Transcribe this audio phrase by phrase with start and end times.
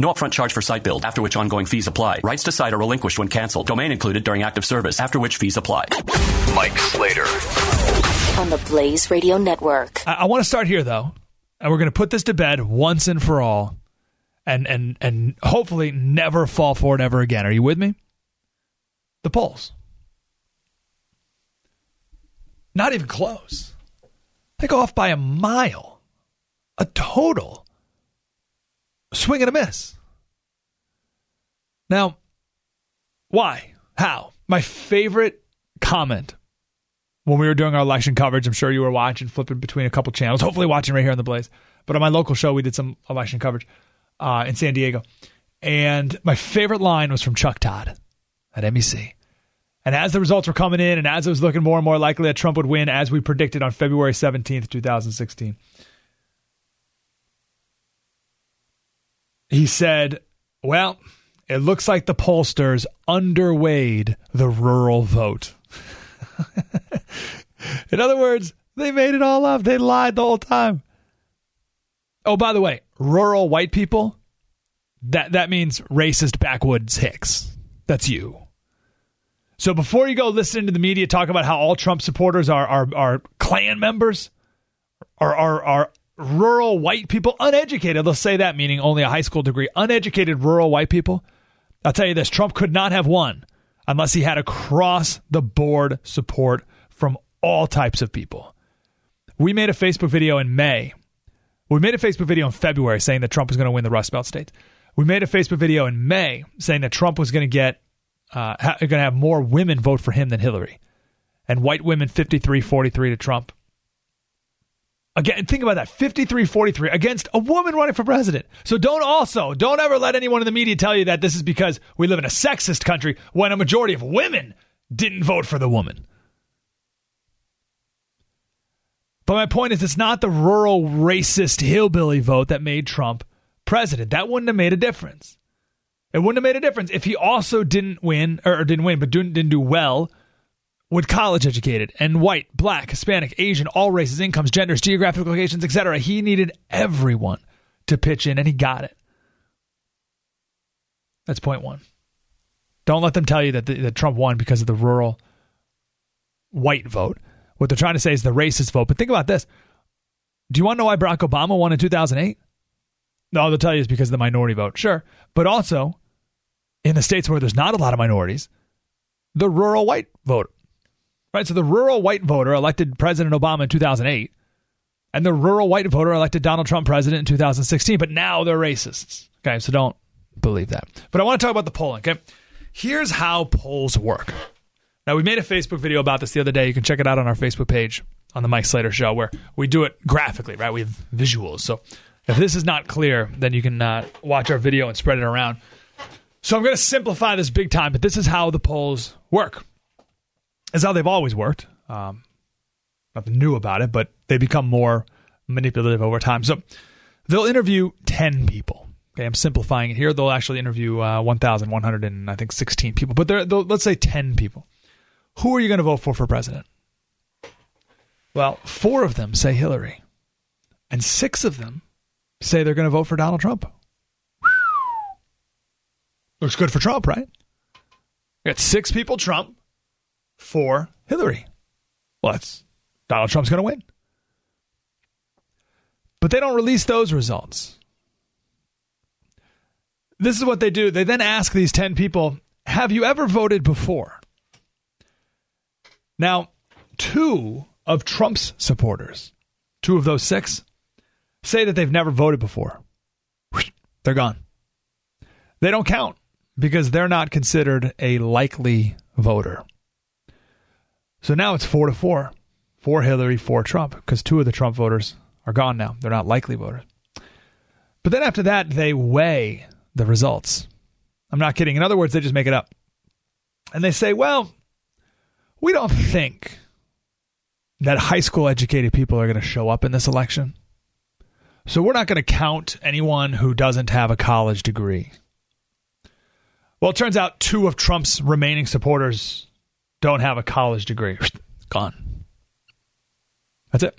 [0.00, 2.20] No upfront charge for site build, after which ongoing fees apply.
[2.24, 3.66] Rights to site are relinquished when canceled.
[3.66, 5.84] Domain included during active service, after which fees apply.
[6.54, 7.26] Mike Slater.
[8.40, 10.02] On the Blaze Radio Network.
[10.06, 11.12] I, I want to start here though,
[11.60, 13.76] and we're going to put this to bed once and for all,
[14.46, 17.44] and and and hopefully never fall for it ever again.
[17.44, 17.94] Are you with me?
[19.22, 19.72] The polls.
[22.74, 23.74] Not even close.
[24.60, 26.00] They go off by a mile.
[26.78, 27.66] A total
[29.12, 29.96] swing and a miss.
[31.90, 32.16] Now,
[33.28, 33.74] why?
[33.98, 34.32] How?
[34.48, 35.42] My favorite
[35.80, 36.36] comment
[37.24, 39.90] when we were doing our election coverage, I'm sure you were watching, flipping between a
[39.90, 41.50] couple channels, hopefully watching right here on the Blaze.
[41.84, 43.66] But on my local show, we did some election coverage
[44.18, 45.02] uh, in San Diego.
[45.60, 47.96] And my favorite line was from Chuck Todd
[48.54, 49.12] at NBC.
[49.84, 51.98] And as the results were coming in, and as it was looking more and more
[51.98, 55.56] likely that Trump would win, as we predicted on February 17th, 2016,
[59.48, 60.20] he said,
[60.62, 60.98] Well,
[61.50, 65.54] it looks like the pollsters underweighed the rural vote.
[67.90, 69.64] In other words, they made it all up.
[69.64, 70.82] They lied the whole time.
[72.24, 74.16] Oh, by the way, rural white people,
[75.02, 77.50] that, that means racist backwoods hicks.
[77.88, 78.38] That's you.
[79.58, 82.66] So before you go listening to the media talk about how all Trump supporters are
[82.66, 84.30] are, are Klan members,
[85.18, 89.42] are, are, are rural white people, uneducated, let's say that, meaning only a high school
[89.42, 91.24] degree, uneducated rural white people,
[91.84, 93.44] I'll tell you this Trump could not have won
[93.88, 98.54] unless he had across the board support from all types of people.
[99.38, 100.92] We made a Facebook video in May.
[101.70, 103.90] We made a Facebook video in February saying that Trump was going to win the
[103.90, 104.52] Rust Belt states.
[104.96, 107.80] We made a Facebook video in May saying that Trump was going to get,
[108.34, 110.78] uh, ha- going to have more women vote for him than Hillary,
[111.48, 113.52] and white women 53 43 to Trump.
[115.16, 118.46] Again, think about that 53 43 against a woman running for president.
[118.64, 121.42] So don't also, don't ever let anyone in the media tell you that this is
[121.42, 124.54] because we live in a sexist country when a majority of women
[124.94, 126.06] didn't vote for the woman.
[129.26, 133.24] But my point is, it's not the rural racist hillbilly vote that made Trump
[133.64, 134.10] president.
[134.10, 135.38] That wouldn't have made a difference.
[136.12, 139.10] It wouldn't have made a difference if he also didn't win, or didn't win, but
[139.10, 140.10] didn't, didn't do well
[140.90, 145.98] with college educated and white, black, Hispanic, Asian, all races, incomes, genders, geographic locations, etc.
[145.98, 147.38] He needed everyone
[147.86, 148.96] to pitch in, and he got it.
[151.26, 151.80] That's point one.
[152.86, 155.18] Don't let them tell you that, the, that Trump won because of the rural
[156.50, 157.18] white vote.
[157.58, 158.88] What they're trying to say is the racist vote.
[158.88, 159.46] But think about this.
[160.50, 162.38] Do you want to know why Barack Obama won in 2008?
[163.32, 164.76] No, they'll tell you it's because of the minority vote.
[164.76, 165.04] Sure.
[165.34, 166.00] But also,
[166.82, 168.48] in the states where there's not a lot of minorities,
[169.36, 170.52] the rural white vote
[171.32, 171.46] Right.
[171.46, 174.32] So the rural white voter elected President Obama in 2008,
[175.14, 177.98] and the rural white voter elected Donald Trump president in 2016.
[177.98, 179.28] But now they're racists.
[179.44, 179.58] Okay.
[179.58, 179.96] So don't
[180.40, 180.88] believe that.
[181.10, 182.00] But I want to talk about the polling.
[182.00, 182.20] Okay.
[182.72, 184.32] Here's how polls work.
[185.06, 186.68] Now, we made a Facebook video about this the other day.
[186.68, 188.04] You can check it out on our Facebook page
[188.34, 190.70] on the Mike Slater Show, where we do it graphically, right?
[190.70, 191.60] We have visuals.
[191.60, 191.80] So
[192.28, 195.24] if this is not clear, then you can uh, watch our video and spread it
[195.24, 195.56] around.
[196.42, 199.64] So I'm going to simplify this big time, but this is how the polls work
[200.72, 201.66] is how they've always worked.
[201.88, 202.22] Um,
[203.14, 205.06] nothing new about it, but they become more
[205.48, 206.44] manipulative over time.
[206.44, 206.62] So
[207.28, 208.88] they'll interview 10 people.
[209.14, 210.12] Okay, I'm simplifying it here.
[210.12, 214.36] They'll actually interview uh, 1,100 and I think 16 people, but they're, let's say 10
[214.36, 214.66] people.
[215.38, 216.66] Who are you going to vote for for president?
[218.34, 220.02] Well, four of them say Hillary,
[220.90, 221.82] and six of them
[222.40, 223.70] say they're going to vote for Donald Trump.
[226.40, 227.28] Looks good for Trump, right?
[228.46, 229.56] Got six people Trump,
[230.40, 231.46] for Hillary.
[232.22, 232.64] Well, that's
[233.08, 233.82] Donald Trump's going to win.
[236.20, 237.78] But they don't release those results.
[240.18, 240.90] this is what they do.
[240.90, 244.20] They then ask these 10 people, Have you ever voted before?
[246.18, 246.50] Now,
[246.98, 249.32] two of Trump's supporters,
[249.82, 250.62] two of those six,
[251.42, 252.80] say that they've never voted before.
[254.02, 254.36] They're gone.
[255.60, 256.16] They don't count
[256.58, 259.64] because they're not considered a likely voter.
[261.22, 262.32] So now it's four to four
[262.78, 265.14] for Hillary, for Trump, because two of the Trump voters
[265.46, 265.96] are gone now.
[266.00, 266.82] They're not likely voters.
[268.02, 270.66] But then after that, they weigh the results.
[271.30, 271.76] I'm not kidding.
[271.76, 272.74] In other words, they just make it up.
[273.74, 274.52] And they say, well,
[275.60, 276.58] we don't think
[277.80, 280.54] that high school educated people are going to show up in this election.
[281.66, 285.12] So we're not going to count anyone who doesn't have a college degree.
[286.80, 289.46] Well, it turns out two of Trump's remaining supporters
[290.00, 291.18] don't have a college degree.
[291.68, 292.24] Gone.
[293.70, 293.98] That's it.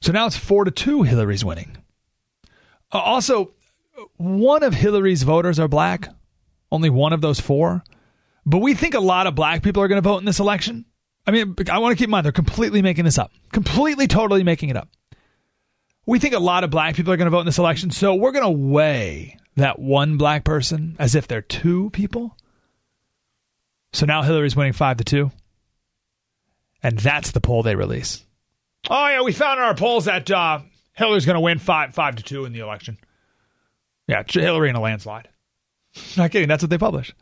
[0.00, 1.02] So now it's four to two.
[1.02, 1.76] Hillary's winning.
[2.92, 3.52] Uh, also,
[4.16, 6.08] one of Hillary's voters are black.
[6.70, 7.84] Only one of those four.
[8.44, 10.84] But we think a lot of black people are going to vote in this election.
[11.26, 13.32] I mean, I want to keep in mind they're completely making this up.
[13.52, 14.88] Completely, totally making it up.
[16.06, 17.90] We think a lot of black people are going to vote in this election.
[17.90, 22.36] So we're going to weigh that one black person as if they're two people.
[23.96, 25.30] So now Hillary's winning five to two.
[26.82, 28.22] And that's the poll they release.
[28.90, 30.60] Oh yeah, we found in our polls that uh,
[30.92, 32.98] Hillary's going to win five five to two in the election.
[34.06, 35.28] Yeah, Hillary in a landslide.
[36.16, 36.46] Not kidding.
[36.46, 37.14] That's what they publish.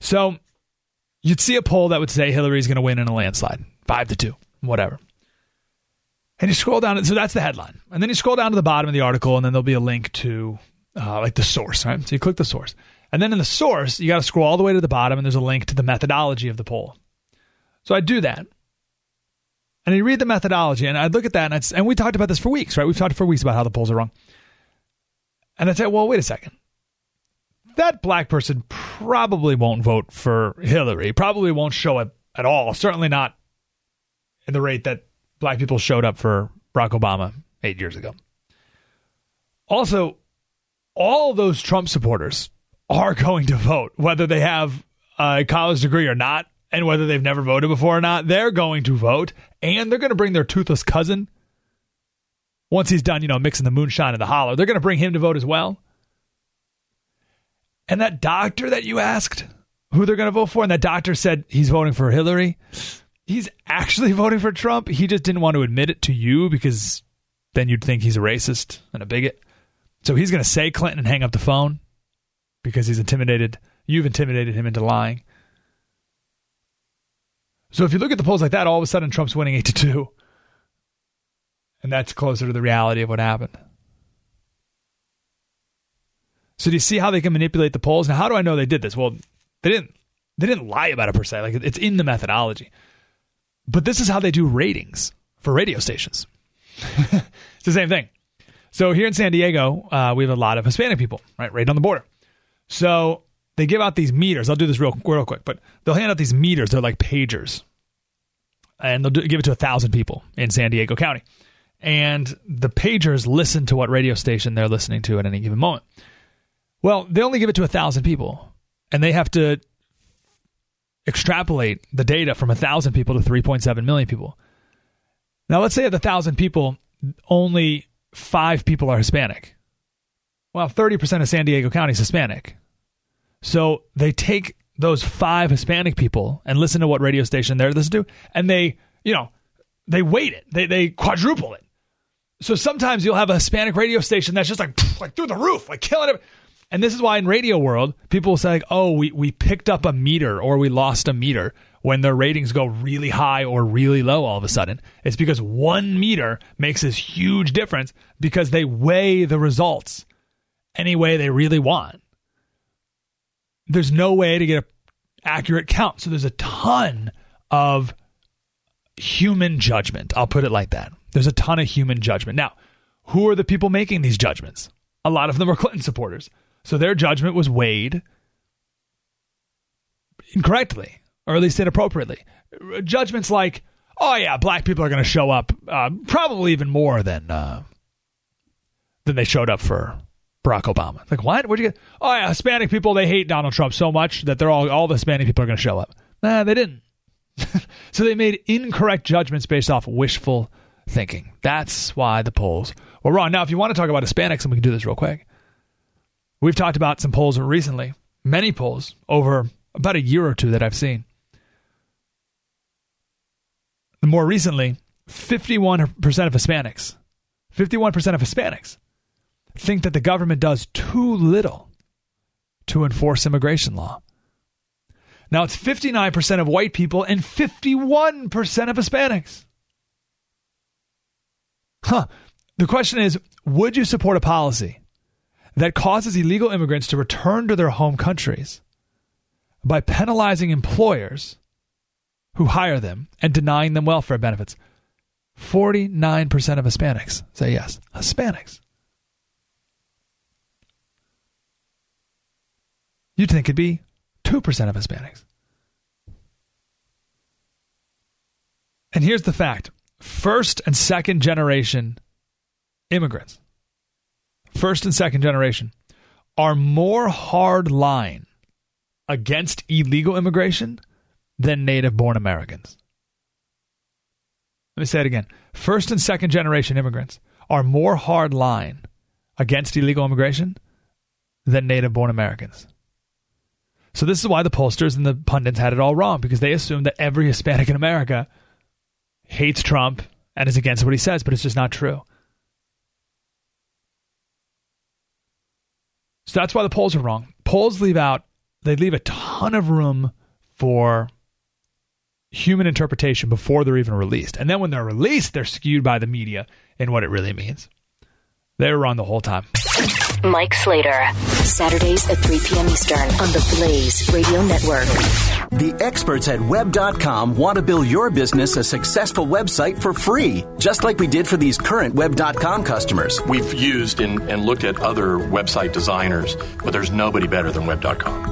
[0.00, 0.36] So
[1.22, 4.08] you'd see a poll that would say Hillary's going to win in a landslide, five
[4.08, 4.98] to two, whatever.
[6.40, 7.80] And you scroll down, so that's the headline.
[7.92, 9.74] And then you scroll down to the bottom of the article, and then there'll be
[9.74, 10.58] a link to
[11.00, 12.02] uh, like the source, right?
[12.02, 12.74] So you click the source.
[13.12, 15.18] And then in the source, you got to scroll all the way to the bottom,
[15.18, 16.96] and there's a link to the methodology of the poll.
[17.84, 18.46] So I do that.
[19.84, 22.28] And you read the methodology, and I'd look at that, and, and we talked about
[22.28, 22.86] this for weeks, right?
[22.86, 24.12] We've talked for weeks about how the polls are wrong.
[25.58, 26.52] And I'd say, well, wait a second.
[27.76, 33.08] That black person probably won't vote for Hillary, probably won't show up at all, certainly
[33.08, 33.36] not
[34.46, 35.06] in the rate that
[35.38, 37.32] black people showed up for Barack Obama
[37.62, 38.14] eight years ago.
[39.68, 40.16] Also,
[40.94, 42.50] all those Trump supporters
[42.92, 44.84] are going to vote, whether they have
[45.18, 48.26] a college degree or not, and whether they've never voted before or not.
[48.28, 51.28] They're going to vote, and they're going to bring their toothless cousin
[52.70, 54.98] once he's done, you know, mixing the moonshine and the holler, They're going to bring
[54.98, 55.78] him to vote as well.
[57.86, 59.44] And that doctor that you asked
[59.92, 62.56] who they're going to vote for, and that doctor said he's voting for Hillary
[63.26, 64.88] he's actually voting for Trump.
[64.88, 67.02] He just didn't want to admit it to you because
[67.54, 69.40] then you'd think he's a racist and a bigot.
[70.04, 71.80] So he's going to say Clinton and hang up the phone
[72.62, 73.58] because he's intimidated.
[73.86, 75.22] You've intimidated him into lying.
[77.70, 79.54] So if you look at the polls like that, all of a sudden Trump's winning
[79.54, 80.08] 8 to 2.
[81.82, 83.56] And that's closer to the reality of what happened.
[86.58, 88.08] So do you see how they can manipulate the polls?
[88.08, 88.96] Now, how do I know they did this?
[88.96, 89.16] Well,
[89.62, 89.94] they didn't.
[90.38, 91.40] They didn't lie about it per se.
[91.40, 92.70] Like it's in the methodology.
[93.66, 96.26] But this is how they do ratings for radio stations.
[96.76, 98.08] it's the same thing.
[98.70, 101.68] So here in San Diego, uh, we have a lot of Hispanic people, right, right
[101.68, 102.04] on the border.
[102.72, 103.24] So
[103.58, 104.48] they give out these meters.
[104.48, 106.70] I'll do this real, real quick, but they'll hand out these meters.
[106.70, 107.64] They're like pagers,
[108.80, 111.22] and they'll do, give it to a thousand people in San Diego County.
[111.82, 115.84] And the pagers listen to what radio station they're listening to at any given moment.
[116.80, 118.54] Well, they only give it to a thousand people,
[118.90, 119.60] and they have to
[121.06, 124.38] extrapolate the data from a 1,000 people to 3.7 million people.
[125.50, 126.78] Now, let's say of the 1,000 people,
[127.28, 129.56] only five people are Hispanic.
[130.54, 132.56] Well, 30% of San Diego County is Hispanic.
[133.42, 138.04] So they take those five Hispanic people and listen to what radio station they're listening
[138.04, 139.30] to, and they, you know,
[139.86, 141.64] they weight it, they, they quadruple it.
[142.40, 145.68] So sometimes you'll have a Hispanic radio station that's just like, like through the roof,
[145.68, 146.22] like killing it.
[146.72, 149.68] And this is why in radio world, people will say, like, oh, we, we picked
[149.68, 153.64] up a meter or we lost a meter when their ratings go really high or
[153.64, 154.80] really low all of a sudden.
[155.04, 160.06] It's because one meter makes this huge difference because they weigh the results
[160.74, 162.01] any way they really want.
[163.66, 164.70] There's no way to get an
[165.24, 166.00] accurate count.
[166.00, 167.12] So there's a ton
[167.50, 167.94] of
[168.96, 170.12] human judgment.
[170.16, 170.92] I'll put it like that.
[171.12, 172.36] There's a ton of human judgment.
[172.36, 172.52] Now,
[173.08, 174.68] who are the people making these judgments?
[175.04, 176.30] A lot of them are Clinton supporters.
[176.64, 178.02] So their judgment was weighed
[180.34, 182.24] incorrectly, or at least inappropriately.
[182.84, 183.62] Judgments like,
[183.98, 187.62] oh yeah, black people are going to show up, uh, probably even more than uh,
[189.04, 189.98] than they showed up for
[190.44, 191.08] Barack Obama.
[191.10, 191.46] Like what?
[191.46, 191.78] Where'd you get?
[192.00, 194.94] Oh yeah, Hispanic people they hate Donald Trump so much that they're all all the
[194.94, 195.94] Hispanic people are going to show up.
[196.22, 196.82] Nah, they didn't.
[197.92, 200.50] so they made incorrect judgments based off wishful
[200.88, 201.32] thinking.
[201.42, 203.32] That's why the polls were wrong.
[203.32, 205.26] Now, if you want to talk about Hispanics, and we can do this real quick,
[206.40, 207.94] we've talked about some polls recently,
[208.24, 211.04] many polls over about a year or two that I've seen.
[214.04, 214.76] More recently,
[215.08, 215.88] 51%
[216.26, 216.96] of Hispanics,
[217.56, 218.78] 51% of Hispanics
[219.54, 221.68] think that the government does too little
[222.66, 224.00] to enforce immigration law.
[225.30, 229.44] Now it's 59% of white people and 51% of Hispanics.
[231.84, 232.06] Huh.
[232.58, 234.80] The question is would you support a policy
[235.56, 238.60] that causes illegal immigrants to return to their home countries
[239.64, 241.38] by penalizing employers
[242.36, 244.54] who hire them and denying them welfare benefits?
[245.40, 247.80] 49% of Hispanics say yes.
[247.94, 248.60] Hispanics.
[253.16, 253.82] You'd think it'd be
[254.24, 255.24] 2% of Hispanics.
[258.92, 261.98] And here's the fact first and second generation
[262.90, 263.40] immigrants,
[264.56, 265.72] first and second generation,
[266.36, 268.26] are more hard line
[269.08, 270.78] against illegal immigration
[271.38, 272.76] than native born Americans.
[274.76, 275.26] Let me say it again.
[275.52, 278.82] First and second generation immigrants are more hard line
[279.38, 280.56] against illegal immigration
[281.44, 282.66] than native born Americans.
[283.94, 286.52] So this is why the pollsters and the pundits had it all wrong because they
[286.52, 288.26] assumed that every Hispanic in America
[289.24, 290.02] hates Trump
[290.34, 292.02] and is against what he says, but it's just not true.
[296.26, 297.34] So that's why the polls are wrong.
[297.44, 298.24] Polls leave out
[298.62, 300.12] they leave a ton of room
[300.54, 301.08] for
[302.30, 304.36] human interpretation before they're even released.
[304.36, 306.46] And then when they're released, they're skewed by the media
[306.78, 307.68] and what it really means.
[308.62, 309.44] They were wrong the whole time.
[310.22, 312.68] Mike Slater, Saturdays at 3 p.m.
[312.68, 314.86] Eastern on the Blaze Radio Network.
[315.50, 320.84] The experts at web.com want to build your business a successful website for free, just
[320.84, 323.20] like we did for these current web.com customers.
[323.28, 328.31] We've used and, and looked at other website designers, but there's nobody better than web.com.